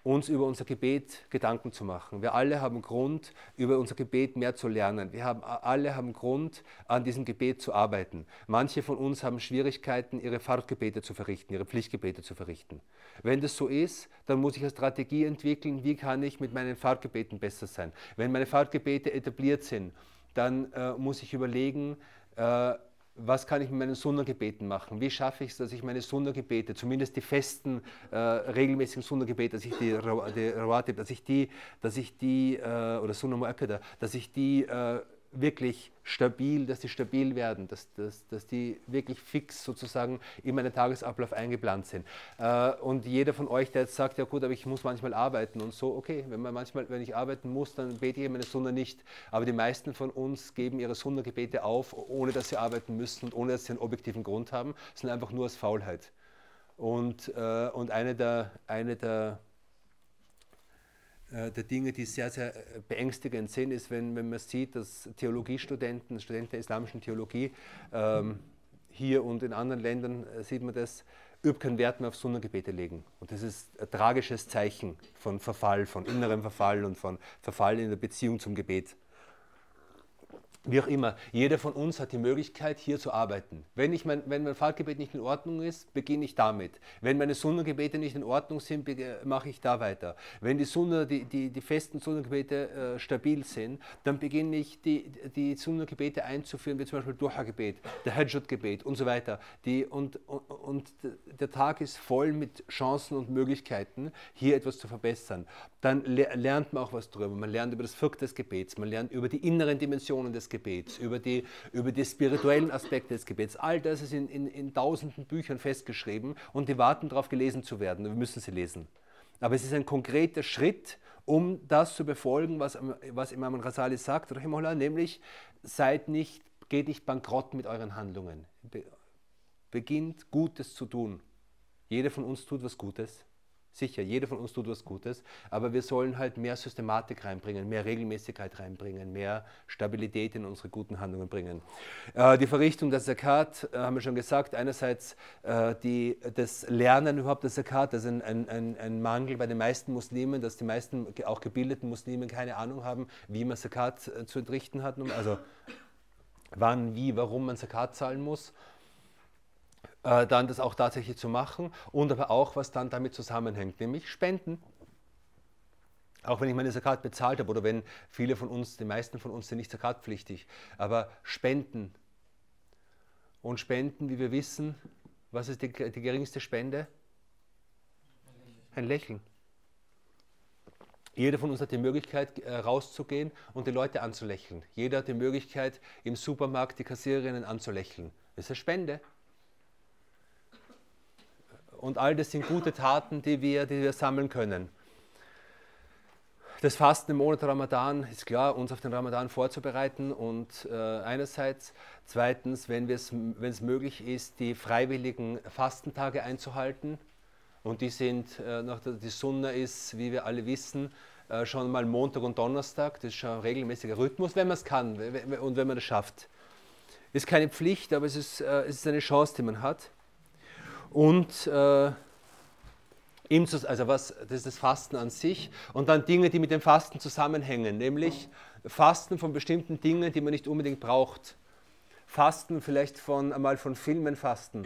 uns 0.08 0.30
über 0.30 0.46
unser 0.46 0.64
Gebet 0.64 1.26
Gedanken 1.30 1.72
zu 1.74 1.84
machen. 1.84 2.22
Wir 2.22 2.34
alle 2.34 2.62
haben 2.62 2.82
Grund, 2.82 3.34
über 3.58 3.78
unser 3.78 3.96
Gebet 3.96 4.38
mehr 4.38 4.56
zu 4.56 4.70
lernen. 4.70 5.12
Wir 5.12 5.26
haben, 5.26 5.44
alle 5.44 5.96
haben 5.96 6.14
Grund, 6.14 6.64
an 6.88 7.04
diesem 7.04 7.26
Gebet 7.26 7.62
zu 7.62 7.74
arbeiten. 7.74 8.26
Manche 8.48 8.82
von 8.82 8.98
uns 8.98 9.24
haben 9.24 9.40
Schwierigkeiten, 9.40 10.22
ihre 10.22 10.40
Fahrtgebete 10.40 11.02
zu 11.02 11.14
verrichten, 11.14 11.54
ihre 11.54 11.66
Pflichtgebete 11.66 12.22
zu 12.22 12.36
verrichten. 12.36 12.80
Wenn 13.22 13.42
das 13.42 13.58
so 13.58 13.68
ist, 13.68 14.10
dann 14.28 14.40
muss 14.40 14.56
ich 14.56 14.64
eine 14.64 14.72
Strategie 14.72 15.26
entwickeln, 15.26 15.84
wie 15.84 15.96
kann 15.96 16.24
ich 16.24 16.40
mit 16.40 16.54
meinen 16.54 16.78
Fahrtgebeten 16.78 17.40
besser 17.40 17.68
sein. 17.68 17.92
Wenn 18.16 18.32
meine 18.32 18.46
Fahrtgebete 18.46 19.12
etabliert 19.12 19.64
sind, 19.64 19.92
dann 20.34 20.72
äh, 20.72 20.94
muss 20.94 21.22
ich 21.22 21.34
überlegen, 21.34 21.98
äh, 22.38 22.76
was 23.18 23.48
kann 23.48 23.62
ich 23.62 23.70
mit 23.70 23.80
meinen 23.80 23.96
Sunna-Gebeten 23.96 24.68
machen? 24.68 25.02
Wie 25.02 25.10
schaffe 25.10 25.44
ich 25.44 25.52
es, 25.52 25.58
dass 25.58 25.72
ich 25.74 25.84
meine 25.84 26.02
Sunna-Gebete, 26.02 26.76
zumindest 26.76 27.16
die 27.16 27.22
festen, 27.22 27.82
äh, 28.12 28.18
regelmäßigen 28.18 29.04
Sunna-Gebete, 29.04 29.58
dass 29.58 29.66
ich 29.66 29.76
die, 29.78 29.98
die 30.36 30.50
Rawatib, 30.50 30.98
dass 30.98 31.10
ich 31.10 31.24
die, 31.24 31.50
dass 31.82 31.98
ich 31.98 32.18
die, 32.18 32.58
äh, 32.58 32.98
oder 32.98 33.14
Sunna 33.14 33.36
Mu'akkada, 33.36 33.80
dass 34.00 34.14
ich 34.14 34.32
die 34.32 34.64
äh, 34.64 35.02
wirklich 35.32 35.92
stabil, 36.04 36.66
dass 36.66 36.80
die 36.80 36.90
stabil 36.90 37.36
werden, 37.36 37.68
dass, 37.68 37.92
dass, 37.94 38.26
dass 38.28 38.48
die 38.48 38.80
wirklich 38.88 39.20
fix 39.20 39.64
sozusagen 39.64 40.20
in 40.44 40.56
meinen 40.56 40.74
Tagesablauf 40.74 41.34
eingeplant 41.34 41.86
sind. 41.86 42.06
Äh, 42.38 42.72
und 42.74 43.06
jeder 43.06 43.34
von 43.34 43.48
euch, 43.48 43.72
der 43.72 43.84
jetzt 43.84 43.96
sagt, 43.96 44.18
ja 44.18 44.24
gut, 44.24 44.44
aber 44.44 44.54
ich 44.54 44.66
muss 44.66 44.84
manchmal 44.84 45.14
arbeiten 45.14 45.62
und 45.62 45.74
so, 45.74 45.96
okay, 45.96 46.24
wenn 46.30 46.42
man 46.42 46.54
manchmal, 46.54 46.90
wenn 46.90 47.02
ich 47.02 47.16
arbeiten 47.16 47.52
muss, 47.52 47.76
dann 47.76 47.98
bete 47.98 48.22
ich 48.22 48.30
meine 48.30 48.44
Sunna 48.44 48.72
nicht. 48.72 49.04
Aber 49.32 49.46
die 49.46 49.54
meisten 49.54 49.94
von 49.94 50.10
uns 50.10 50.54
geben 50.54 50.80
ihre 50.80 50.96
Sunna-Gebete 50.96 51.64
auf, 51.64 51.94
ohne 51.94 52.32
dass 52.32 52.50
sie 52.50 52.58
arbeiten 52.58 52.96
müssen 52.98 53.26
und 53.26 53.36
ohne 53.36 53.54
dass 53.54 53.66
sie 53.66 53.74
einen 53.74 53.80
objektiven 53.80 54.24
Grund 54.24 54.52
haben, 54.52 54.76
sondern 54.96 55.20
einfach 55.20 55.34
nur 55.34 55.46
aus 55.46 55.56
Faulheit. 55.56 56.12
Und, 56.78 57.34
äh, 57.36 57.70
und 57.70 57.92
eine 57.92 58.16
der, 58.16 58.52
eine 58.68 58.96
der 58.96 59.40
der 61.52 61.64
Dinge, 61.64 61.94
die 61.94 62.06
sehr, 62.06 62.30
sehr 62.30 62.56
äh, 62.56 62.82
beängstigend 62.88 63.50
sind, 63.52 63.72
ist, 63.72 63.92
wenn, 63.92 64.16
wenn 64.16 64.30
man 64.30 64.40
sieht, 64.40 64.76
dass 64.76 65.10
Theologiestudenten, 65.18 66.20
Studenten 66.20 66.52
der 66.52 66.60
islamischen 66.60 67.02
Theologie, 67.02 67.52
ähm, 67.94 68.40
hier 68.90 69.24
und 69.24 69.44
in 69.44 69.54
anderen 69.54 69.82
Ländern 69.82 70.26
äh, 70.28 70.44
sieht 70.44 70.64
man 70.64 70.74
das, 70.74 71.06
überhaupt 71.44 71.62
keinen 71.62 71.78
Wert 71.78 72.00
mehr 72.00 72.10
auf 72.10 72.16
Sundergebete 72.16 72.72
legen. 72.72 73.04
Und 73.20 73.32
das 73.32 73.44
ist 73.44 73.80
ein 73.80 73.90
tragisches 73.92 74.48
Zeichen 74.48 74.98
von 75.14 75.40
Verfall, 75.40 75.86
von 75.86 76.06
innerem 76.06 76.42
Verfall 76.42 76.84
und 76.84 76.98
von 76.98 77.20
Verfall 77.42 77.80
in 77.80 77.90
der 77.90 77.98
Beziehung 77.98 78.40
zum 78.40 78.56
Gebet 78.56 78.96
wie 80.64 80.82
auch 80.82 80.88
immer, 80.88 81.16
jeder 81.32 81.58
von 81.58 81.74
uns 81.74 82.00
hat 82.00 82.12
die 82.12 82.18
Möglichkeit, 82.18 82.80
hier 82.80 83.00
zu 83.00 83.14
arbeiten. 83.14 83.64
Wenn, 83.76 83.94
ich 83.94 84.06
mein, 84.06 84.24
wenn 84.26 84.44
mein 84.44 84.56
Fahrtgebet 84.56 85.00
nicht 85.00 85.14
in 85.14 85.22
Ordnung 85.22 85.62
ist, 85.62 85.94
beginne 85.94 86.26
ich 86.26 86.36
damit. 86.36 86.80
Wenn 87.02 87.18
meine 87.18 87.36
Sundergebete 87.36 87.98
nicht 87.98 88.16
in 88.16 88.24
Ordnung 88.24 88.60
sind, 88.60 88.88
mache 89.24 89.50
ich 89.50 89.62
da 89.62 89.80
weiter. 89.80 90.16
Wenn 90.42 90.58
die, 90.58 90.66
Sunna, 90.66 91.06
die, 91.06 91.24
die, 91.24 91.50
die 91.50 91.62
festen 91.62 92.00
Sundergebete 92.00 92.70
äh, 92.96 93.00
stabil 93.00 93.46
sind, 93.46 93.82
dann 94.04 94.20
beginne 94.20 94.58
ich 94.58 94.82
die, 94.82 95.12
die 95.36 95.56
Sundergebete 95.56 96.26
einzuführen, 96.26 96.78
wie 96.80 96.86
zum 96.86 97.00
Beispiel 97.00 97.14
Duha-Gebet, 97.14 97.78
der 98.04 98.16
Hajjud-Gebet 98.16 98.84
und 98.84 98.96
so 98.96 99.06
weiter. 99.06 99.40
Die, 99.64 99.86
und, 99.86 100.20
und, 100.28 100.52
und 100.52 100.94
der 101.40 101.50
Tag 101.50 101.80
ist 101.80 101.98
voll 101.98 102.34
mit 102.34 102.68
Chancen 102.68 103.18
und 103.18 103.30
Möglichkeiten, 103.30 104.12
hier 104.34 104.56
etwas 104.56 104.78
zu 104.80 104.88
verbessern. 104.88 105.48
Dann 105.80 106.04
lernt 106.04 106.74
man 106.74 106.84
auch 106.84 106.92
was 106.92 107.10
darüber. 107.10 107.36
Man 107.36 107.52
lernt 107.52 107.74
über 107.74 107.84
das 107.84 107.94
Viertel 107.94 108.20
des 108.20 108.36
Gebets, 108.36 108.78
man 108.78 108.90
lernt 108.90 109.12
über 109.12 109.30
die 109.30 109.38
inneren 109.38 109.80
Dimensionen 109.80 110.34
des 110.34 110.50
Gebets. 110.50 110.57
Gebets, 110.58 110.98
über 110.98 111.20
die, 111.20 111.44
über 111.72 111.92
die 111.92 112.04
spirituellen 112.04 112.72
Aspekte 112.72 113.14
des 113.14 113.26
Gebets. 113.26 113.56
All 113.56 113.80
das 113.80 114.02
ist 114.02 114.14
in, 114.14 114.28
in, 114.28 114.48
in 114.48 114.74
tausenden 114.74 115.26
Büchern 115.26 115.60
festgeschrieben 115.60 116.36
und 116.52 116.68
die 116.68 116.78
warten 116.78 117.10
darauf, 117.10 117.30
gelesen 117.30 117.64
zu 117.64 117.80
werden. 117.80 118.06
Wir 118.06 118.14
müssen 118.14 118.40
sie 118.40 118.52
lesen. 118.52 118.88
Aber 119.40 119.56
es 119.56 119.64
ist 119.64 119.74
ein 119.74 119.86
konkreter 119.86 120.42
Schritt, 120.42 120.98
um 121.26 121.68
das 121.68 121.96
zu 121.96 122.06
befolgen, 122.06 122.60
was, 122.60 122.78
was 123.12 123.32
Imam 123.32 123.56
Rasali 123.56 123.98
sagt, 123.98 124.32
nämlich 124.32 125.22
seid 125.62 126.08
nicht, 126.08 126.42
geht 126.70 126.88
nicht 126.88 127.06
bankrott 127.06 127.54
mit 127.54 127.68
euren 127.68 127.96
Handlungen. 127.96 128.46
beginnt 129.70 130.32
Gutes 130.32 130.74
zu 130.74 130.86
tun. 130.86 131.22
Jeder 131.90 132.10
von 132.10 132.24
uns 132.24 132.46
tut 132.46 132.64
was 132.64 132.78
Gutes. 132.78 133.26
Sicher, 133.78 134.02
jeder 134.02 134.26
von 134.26 134.40
uns 134.40 134.54
tut 134.54 134.68
was 134.68 134.84
Gutes, 134.84 135.22
aber 135.52 135.72
wir 135.72 135.84
sollen 135.84 136.18
halt 136.18 136.38
mehr 136.38 136.56
Systematik 136.56 137.24
reinbringen, 137.24 137.70
mehr 137.70 137.86
Regelmäßigkeit 137.86 138.58
reinbringen, 138.58 139.14
mehr 139.14 139.46
Stabilität 139.68 140.34
in 140.34 140.46
unsere 140.46 140.70
guten 140.70 141.00
Handlungen 141.00 141.28
bringen. 141.28 141.62
Äh, 142.16 142.40
die 142.40 142.48
Verrichtung 142.48 142.90
der 142.90 143.02
Zakat, 143.02 143.70
äh, 143.72 143.78
haben 143.78 143.94
wir 143.96 144.02
schon 144.02 144.16
gesagt, 144.16 144.56
einerseits 144.56 145.16
äh, 145.44 145.76
die, 145.84 146.18
das 146.34 146.68
Lernen 146.68 147.20
überhaupt 147.20 147.44
der 147.44 147.52
Zakat, 147.52 147.94
das 147.94 148.04
ist 148.04 148.10
ein, 148.24 148.50
ein, 148.50 148.78
ein, 148.80 149.00
Mangel 149.00 149.38
bei 149.38 149.46
den 149.46 149.60
meisten 149.60 149.94
Muslimen, 149.94 150.42
dass 150.42 150.58
die 150.58 150.64
meisten, 150.64 151.14
auch 151.26 151.40
gebildeten 151.40 151.88
Muslimen, 151.88 152.28
keine 152.28 152.56
Ahnung 152.56 152.84
haben, 152.84 153.08
wie 153.28 153.46
man 153.46 153.58
Zakat 153.58 154.08
äh, 154.08 154.26
zu 154.26 154.40
entrichten 154.40 154.82
hat, 154.82 155.00
also 155.16 155.38
wann, 156.56 156.96
wie, 156.96 157.16
warum 157.16 157.46
man 157.46 157.58
Zakat 157.58 157.96
zahlen 157.96 158.22
muss 158.22 158.54
äh, 160.04 160.26
dann 160.28 160.48
das 160.48 160.60
auch 160.60 160.76
tatsächlich 160.76 161.18
zu 161.18 161.30
machen 161.30 161.74
und 161.92 162.12
aber 162.12 162.32
auch, 162.32 162.56
was 162.56 162.72
dann 162.72 162.90
damit 162.90 163.14
zusammenhängt, 163.14 163.80
nämlich 163.80 164.10
Spenden. 164.10 164.62
Auch 166.24 166.42
wenn 166.42 166.50
ich 166.50 166.56
meine 166.56 166.72
Zakat 166.72 167.02
bezahlt 167.02 167.40
habe 167.40 167.50
oder 167.50 167.64
wenn 167.64 167.84
viele 168.10 168.36
von 168.36 168.50
uns, 168.50 168.78
die 168.78 168.86
meisten 168.86 169.20
von 169.20 169.32
uns 169.32 169.48
sind 169.48 169.58
nicht 169.58 169.72
zakatpflichtig, 169.72 170.46
aber 170.78 171.10
Spenden. 171.24 171.94
Und 173.42 173.60
Spenden, 173.60 174.10
wie 174.10 174.20
wir 174.20 174.32
wissen, 174.32 174.76
was 175.32 175.48
ist 175.48 175.62
die, 175.62 175.72
die 175.72 176.02
geringste 176.02 176.40
Spende? 176.40 176.88
Ein 178.76 178.86
Lächeln. 178.86 179.22
Jeder 181.16 181.40
von 181.40 181.50
uns 181.50 181.62
hat 181.62 181.72
die 181.72 181.80
Möglichkeit, 181.80 182.38
äh, 182.40 182.56
rauszugehen 182.58 183.32
und 183.54 183.66
die 183.66 183.72
Leute 183.72 184.04
anzulächeln. 184.04 184.64
Jeder 184.76 185.00
hat 185.00 185.08
die 185.08 185.16
Möglichkeit, 185.16 185.82
im 186.04 186.16
Supermarkt 186.16 186.78
die 186.78 186.84
Kassiererinnen 186.84 187.44
anzulächeln. 187.44 188.12
Das 188.36 188.46
ist 188.46 188.52
eine 188.52 188.56
Spende. 188.56 189.02
Und 191.78 191.98
all 191.98 192.16
das 192.16 192.32
sind 192.32 192.48
gute 192.48 192.74
Taten, 192.74 193.22
die 193.22 193.42
wir, 193.42 193.66
die 193.66 193.82
wir 193.82 193.94
sammeln 193.94 194.30
können. 194.30 194.70
Das 196.62 196.76
Fasten 196.76 197.12
im 197.12 197.18
Monat 197.18 197.44
Ramadan 197.44 198.02
ist 198.12 198.26
klar, 198.26 198.58
uns 198.58 198.72
auf 198.72 198.82
den 198.82 198.92
Ramadan 198.92 199.30
vorzubereiten 199.30 200.12
und 200.12 200.68
äh, 200.72 200.74
einerseits, 200.74 201.72
zweitens, 202.08 202.68
wenn 202.68 202.90
es 202.90 203.62
möglich 203.62 204.08
ist, 204.08 204.40
die 204.40 204.56
freiwilligen 204.56 205.40
Fastentage 205.50 206.24
einzuhalten. 206.24 206.98
Und 207.62 207.82
die 207.82 207.90
sind, 207.90 208.40
äh, 208.40 208.64
nach 208.64 208.80
die 208.84 209.10
Sunna 209.10 209.52
ist, 209.52 210.00
wie 210.00 210.12
wir 210.12 210.26
alle 210.26 210.48
wissen, 210.48 210.92
äh, 211.30 211.46
schon 211.46 211.70
mal 211.70 211.86
Montag 211.86 212.24
und 212.24 212.40
Donnerstag. 212.40 212.96
Das 212.96 213.06
ist 213.06 213.16
schon 213.16 213.30
ein 213.30 213.40
regelmäßiger 213.42 213.96
Rhythmus, 213.96 214.36
wenn 214.36 214.48
man 214.48 214.56
es 214.56 214.64
kann 214.64 214.98
und 215.40 215.58
wenn 215.58 215.68
man 215.68 215.78
es 215.78 215.84
schafft. 215.84 216.28
Ist 217.14 217.28
keine 217.28 217.50
Pflicht, 217.50 217.94
aber 217.94 218.08
es 218.08 218.16
ist, 218.16 218.42
äh, 218.42 218.64
es 218.64 218.78
ist 218.78 218.88
eine 218.88 219.00
Chance, 219.00 219.36
die 219.38 219.44
man 219.44 219.62
hat. 219.62 219.92
Und 220.92 221.48
äh, 221.48 221.92
also 223.30 223.88
was, 223.88 224.14
das 224.22 224.32
ist 224.32 224.46
das 224.46 224.58
Fasten 224.58 224.96
an 224.96 225.10
sich 225.10 225.50
und 225.74 225.90
dann 225.90 226.06
Dinge, 226.06 226.30
die 226.30 226.40
mit 226.40 226.52
dem 226.52 226.62
Fasten 226.62 227.00
zusammenhängen, 227.00 227.78
nämlich 227.78 228.30
Fasten 228.66 229.18
von 229.18 229.34
bestimmten 229.34 229.80
Dingen, 229.80 230.12
die 230.12 230.22
man 230.22 230.32
nicht 230.32 230.48
unbedingt 230.48 230.80
braucht. 230.80 231.36
Fasten 232.08 232.62
vielleicht 232.62 232.98
von 232.98 233.34
einmal 233.34 233.58
von 233.58 233.76
Filmen 233.76 234.16
fasten, 234.16 234.66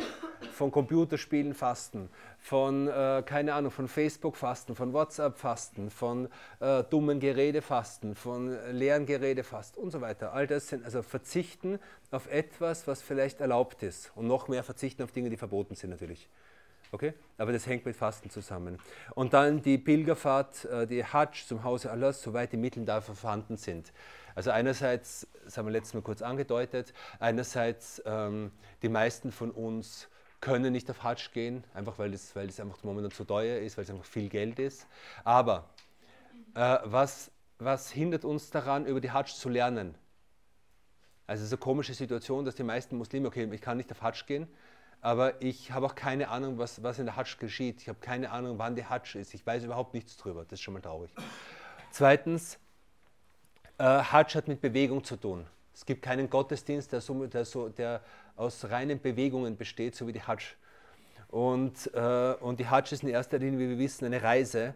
von 0.54 0.72
Computerspielen 0.72 1.56
fasten, 1.56 2.08
von 2.40 2.88
äh, 2.88 3.24
keine 3.26 3.56
Ahnung, 3.56 3.72
von 3.72 3.88
Facebook 3.88 4.38
fasten, 4.38 4.76
von 4.76 4.94
WhatsApp 4.94 5.38
fasten, 5.38 5.90
von 5.90 6.30
äh, 6.60 6.84
dummen 6.84 7.20
Gerede 7.20 7.64
fasten, 7.64 8.14
von 8.16 8.56
leeren 8.72 9.08
Gerede 9.08 9.44
fasten 9.44 9.80
und 9.80 9.90
so 9.90 10.02
weiter. 10.02 10.34
All 10.34 10.46
das 10.46 10.68
sind 10.68 10.86
also 10.86 11.02
verzichten 11.02 11.80
auf 12.12 12.32
etwas, 12.32 12.88
was 12.88 13.02
vielleicht 13.02 13.42
erlaubt 13.42 13.82
ist 13.82 14.12
und 14.16 14.28
noch 14.28 14.48
mehr 14.48 14.64
verzichten 14.64 15.02
auf 15.02 15.12
Dinge, 15.12 15.32
die 15.32 15.38
verboten 15.38 15.76
sind 15.76 15.90
natürlich. 15.90 16.30
Okay? 16.92 17.14
Aber 17.38 17.54
das 17.54 17.66
hängt 17.68 17.86
mit 17.86 17.96
Fasten 17.96 18.30
zusammen. 18.30 18.78
Und 19.16 19.34
dann 19.34 19.62
die 19.62 19.78
Pilgerfahrt, 19.78 20.66
äh, 20.66 20.88
die 20.88 21.06
Hajj 21.06 21.48
zum 21.48 21.64
Hause 21.64 21.90
Allahs, 21.90 22.22
soweit 22.22 22.52
die 22.52 22.58
Mittel 22.58 22.86
dafür 22.86 23.16
vorhanden 23.16 23.58
sind. 23.58 23.94
Also 24.36 24.52
einerseits, 24.52 25.28
das 25.44 25.58
haben 25.58 25.68
wir 25.68 25.72
letztes 25.72 25.94
Mal 25.94 26.02
kurz 26.02 26.22
angedeutet, 26.22 26.94
einerseits 27.20 28.02
ähm, 28.06 28.52
die 28.82 28.90
meisten 28.90 29.32
von 29.32 29.52
uns 29.52 30.10
können 30.42 30.74
nicht 30.74 30.90
auf 30.90 31.04
Hajj 31.04 31.30
gehen, 31.34 31.64
einfach 31.74 31.98
weil 32.00 32.14
es, 32.14 32.36
weil 32.36 32.48
einfach 32.48 32.84
momentan 32.84 33.12
zu 33.12 33.24
teuer 33.24 33.60
ist, 33.60 33.78
weil 33.78 33.84
es 33.84 33.90
einfach 33.90 34.06
viel 34.06 34.28
Geld 34.28 34.60
ist. 34.60 34.88
Aber 35.24 35.70
äh, 36.56 36.80
was, 36.84 37.32
was 37.60 37.92
hindert 37.92 38.26
uns 38.26 38.50
daran, 38.50 38.86
über 38.86 39.00
die 39.00 39.12
Hajj 39.12 39.34
zu 39.34 39.50
lernen? 39.50 39.96
Also 41.28 41.44
es 41.44 41.48
ist 41.48 41.54
eine 41.54 41.60
komische 41.60 41.94
Situation, 41.94 42.44
dass 42.44 42.56
die 42.56 42.64
meisten 42.64 42.98
Muslime, 42.98 43.28
okay, 43.28 43.48
ich 43.52 43.62
kann 43.62 43.78
nicht 43.78 43.92
auf 43.92 44.02
Hajj 44.02 44.26
gehen, 44.26 44.48
aber 45.02 45.42
ich 45.42 45.72
habe 45.72 45.88
auch 45.88 45.96
keine 45.96 46.30
Ahnung, 46.30 46.58
was, 46.58 46.84
was 46.84 47.00
in 47.00 47.06
der 47.06 47.16
Hajj 47.16 47.38
geschieht. 47.40 47.82
Ich 47.82 47.90
habe 47.90 48.00
keine 48.00 48.32
Ahnung, 48.32 48.60
wann 48.60 48.76
die 48.76 48.86
Hajj 48.86 49.20
ist. 49.20 49.34
Ich 49.34 49.46
weiß 49.46 49.64
überhaupt 49.64 49.94
nichts 49.94 50.16
drüber. 50.16 50.44
Das 50.44 50.54
ist 50.54 50.62
schon 50.62 50.76
mal 50.76 50.82
traurig. 50.82 51.12
Zweitens, 51.90 52.60
äh, 53.80 53.84
Hajj 53.84 54.36
hat 54.36 54.48
mit 54.48 54.62
Bewegung 54.62 55.04
zu 55.04 55.16
tun. 55.16 55.46
Es 55.74 55.86
gibt 55.86 56.04
keinen 56.04 56.30
Gottesdienst, 56.30 56.92
der, 56.92 57.02
so, 57.02 57.26
der, 57.26 57.46
so, 57.46 57.70
der 57.70 58.02
aus 58.36 58.70
reinen 58.70 59.02
Bewegungen 59.02 59.58
besteht, 59.58 59.96
so 59.96 60.08
wie 60.08 60.14
die 60.14 60.22
Hajj. 60.22 60.56
Und, 61.30 61.92
äh, 61.96 62.34
und 62.40 62.60
die 62.60 62.68
Hajj 62.68 62.92
ist 62.92 63.04
in 63.04 63.10
erster 63.10 63.40
Linie, 63.40 63.60
wie 63.60 63.70
wir 63.70 63.80
wissen, 63.80 64.06
eine 64.06 64.22
Reise. 64.22 64.76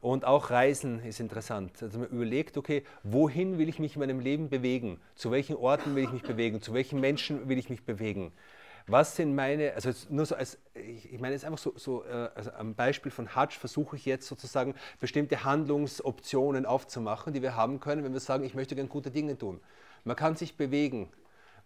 Und 0.00 0.24
auch 0.24 0.50
Reisen 0.50 1.02
ist 1.02 1.18
interessant. 1.18 1.82
Also 1.82 1.98
man 1.98 2.08
überlegt, 2.08 2.56
okay, 2.58 2.84
wohin 3.02 3.58
will 3.58 3.68
ich 3.68 3.78
mich 3.78 3.96
in 3.96 4.00
meinem 4.00 4.20
Leben 4.20 4.50
bewegen? 4.50 5.00
Zu 5.16 5.30
welchen 5.30 5.56
Orten 5.56 5.96
will 5.96 6.04
ich 6.04 6.12
mich 6.12 6.22
bewegen? 6.22 6.60
Zu 6.60 6.74
welchen 6.74 7.00
Menschen 7.00 7.48
will 7.48 7.58
ich 7.58 7.70
mich 7.70 7.84
bewegen? 7.84 8.30
Was 8.86 9.16
sind 9.16 9.34
meine, 9.34 9.72
also 9.72 9.90
nur 10.10 10.26
so 10.26 10.34
als, 10.34 10.58
ich 10.74 11.18
meine 11.18 11.32
jetzt 11.32 11.46
einfach 11.46 11.58
so, 11.58 11.72
so 11.76 12.04
äh, 12.04 12.28
also 12.34 12.50
am 12.52 12.74
Beispiel 12.74 13.10
von 13.10 13.34
Hajj 13.34 13.52
versuche 13.58 13.96
ich 13.96 14.04
jetzt 14.04 14.26
sozusagen 14.26 14.74
bestimmte 15.00 15.42
Handlungsoptionen 15.42 16.66
aufzumachen, 16.66 17.32
die 17.32 17.40
wir 17.40 17.56
haben 17.56 17.80
können, 17.80 18.04
wenn 18.04 18.12
wir 18.12 18.20
sagen, 18.20 18.44
ich 18.44 18.54
möchte 18.54 18.74
gerne 18.74 18.90
gute 18.90 19.10
Dinge 19.10 19.38
tun. 19.38 19.60
Man 20.04 20.16
kann 20.16 20.36
sich 20.36 20.56
bewegen. 20.56 21.08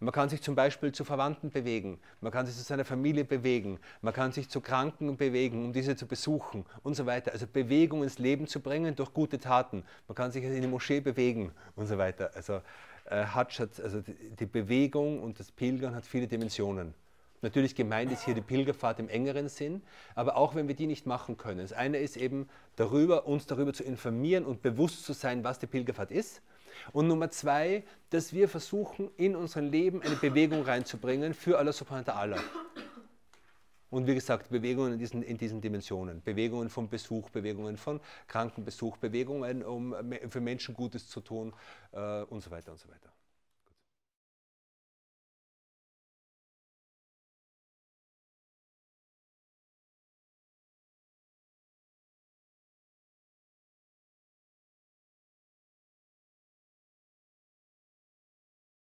Man 0.01 0.13
kann 0.13 0.29
sich 0.29 0.41
zum 0.41 0.55
Beispiel 0.55 0.93
zu 0.93 1.03
Verwandten 1.03 1.49
bewegen, 1.49 1.99
man 2.21 2.31
kann 2.31 2.45
sich 2.45 2.55
zu 2.55 2.63
seiner 2.63 2.85
Familie 2.85 3.25
bewegen, 3.25 3.79
man 4.01 4.13
kann 4.13 4.31
sich 4.31 4.47
zu 4.47 4.61
Kranken 4.61 5.17
bewegen, 5.17 5.65
um 5.65 5.73
diese 5.73 5.97
zu 5.97 6.07
besuchen 6.07 6.65
und 6.83 6.95
so 6.95 7.05
weiter. 7.05 7.33
Also 7.33 7.47
Bewegung 7.47 8.03
ins 8.03 8.17
Leben 8.17 8.47
zu 8.47 8.61
bringen 8.61 8.95
durch 8.95 9.13
gute 9.13 9.39
Taten. 9.39 9.83
Man 10.07 10.15
kann 10.15 10.31
sich 10.31 10.41
in 10.45 10.61
die 10.61 10.67
Moschee 10.69 11.01
bewegen 11.01 11.51
und 11.75 11.87
so 11.87 11.97
weiter. 11.97 12.31
Also 12.33 12.61
äh, 13.09 13.25
Hajj 13.25 13.59
hat, 13.59 13.81
also 13.81 14.01
die 14.01 14.45
Bewegung 14.45 15.21
und 15.21 15.37
das 15.37 15.51
Pilgern 15.51 15.93
hat 15.93 16.05
viele 16.05 16.27
Dimensionen. 16.27 16.93
Natürlich 17.41 17.75
gemeint 17.75 18.11
ist 18.11 18.25
hier 18.25 18.33
die 18.33 18.41
Pilgerfahrt 18.41 18.99
im 18.99 19.09
engeren 19.09 19.49
Sinn, 19.49 19.81
aber 20.15 20.35
auch 20.35 20.55
wenn 20.55 20.67
wir 20.67 20.75
die 20.75 20.87
nicht 20.87 21.05
machen 21.05 21.37
können. 21.37 21.59
Das 21.59 21.73
eine 21.73 21.97
ist 21.97 22.17
eben 22.17 22.49
darüber, 22.75 23.27
uns 23.27 23.45
darüber 23.45 23.73
zu 23.73 23.83
informieren 23.83 24.45
und 24.45 24.61
bewusst 24.61 25.05
zu 25.05 25.13
sein, 25.13 25.43
was 25.43 25.59
die 25.59 25.67
Pilgerfahrt 25.67 26.11
ist. 26.11 26.41
Und 26.91 27.07
Nummer 27.07 27.29
zwei, 27.29 27.83
dass 28.09 28.33
wir 28.33 28.47
versuchen, 28.47 29.09
in 29.17 29.35
unser 29.35 29.61
Leben 29.61 30.01
eine 30.01 30.15
Bewegung 30.15 30.63
reinzubringen 30.63 31.33
für 31.33 31.57
Allah 31.57 31.73
subhanahu 31.73 32.07
wa. 32.07 32.37
Und 33.89 34.05
wie 34.05 34.13
gesagt, 34.13 34.49
Bewegungen 34.49 34.93
in 34.93 34.99
diesen, 34.99 35.23
in 35.23 35.37
diesen 35.37 35.61
Dimensionen. 35.61 36.21
Bewegungen 36.21 36.69
von 36.69 36.89
Besuch, 36.89 37.29
Bewegungen 37.31 37.75
von 37.75 37.99
Krankenbesuch, 38.27 38.97
Bewegungen, 38.97 39.63
um 39.63 39.95
für 40.29 40.41
Menschen 40.41 40.75
Gutes 40.75 41.09
zu 41.09 41.21
tun 41.21 41.53
äh, 41.91 42.21
und 42.23 42.41
so 42.41 42.51
weiter 42.51 42.71
und 42.71 42.79
so 42.79 42.87
weiter. 42.87 43.09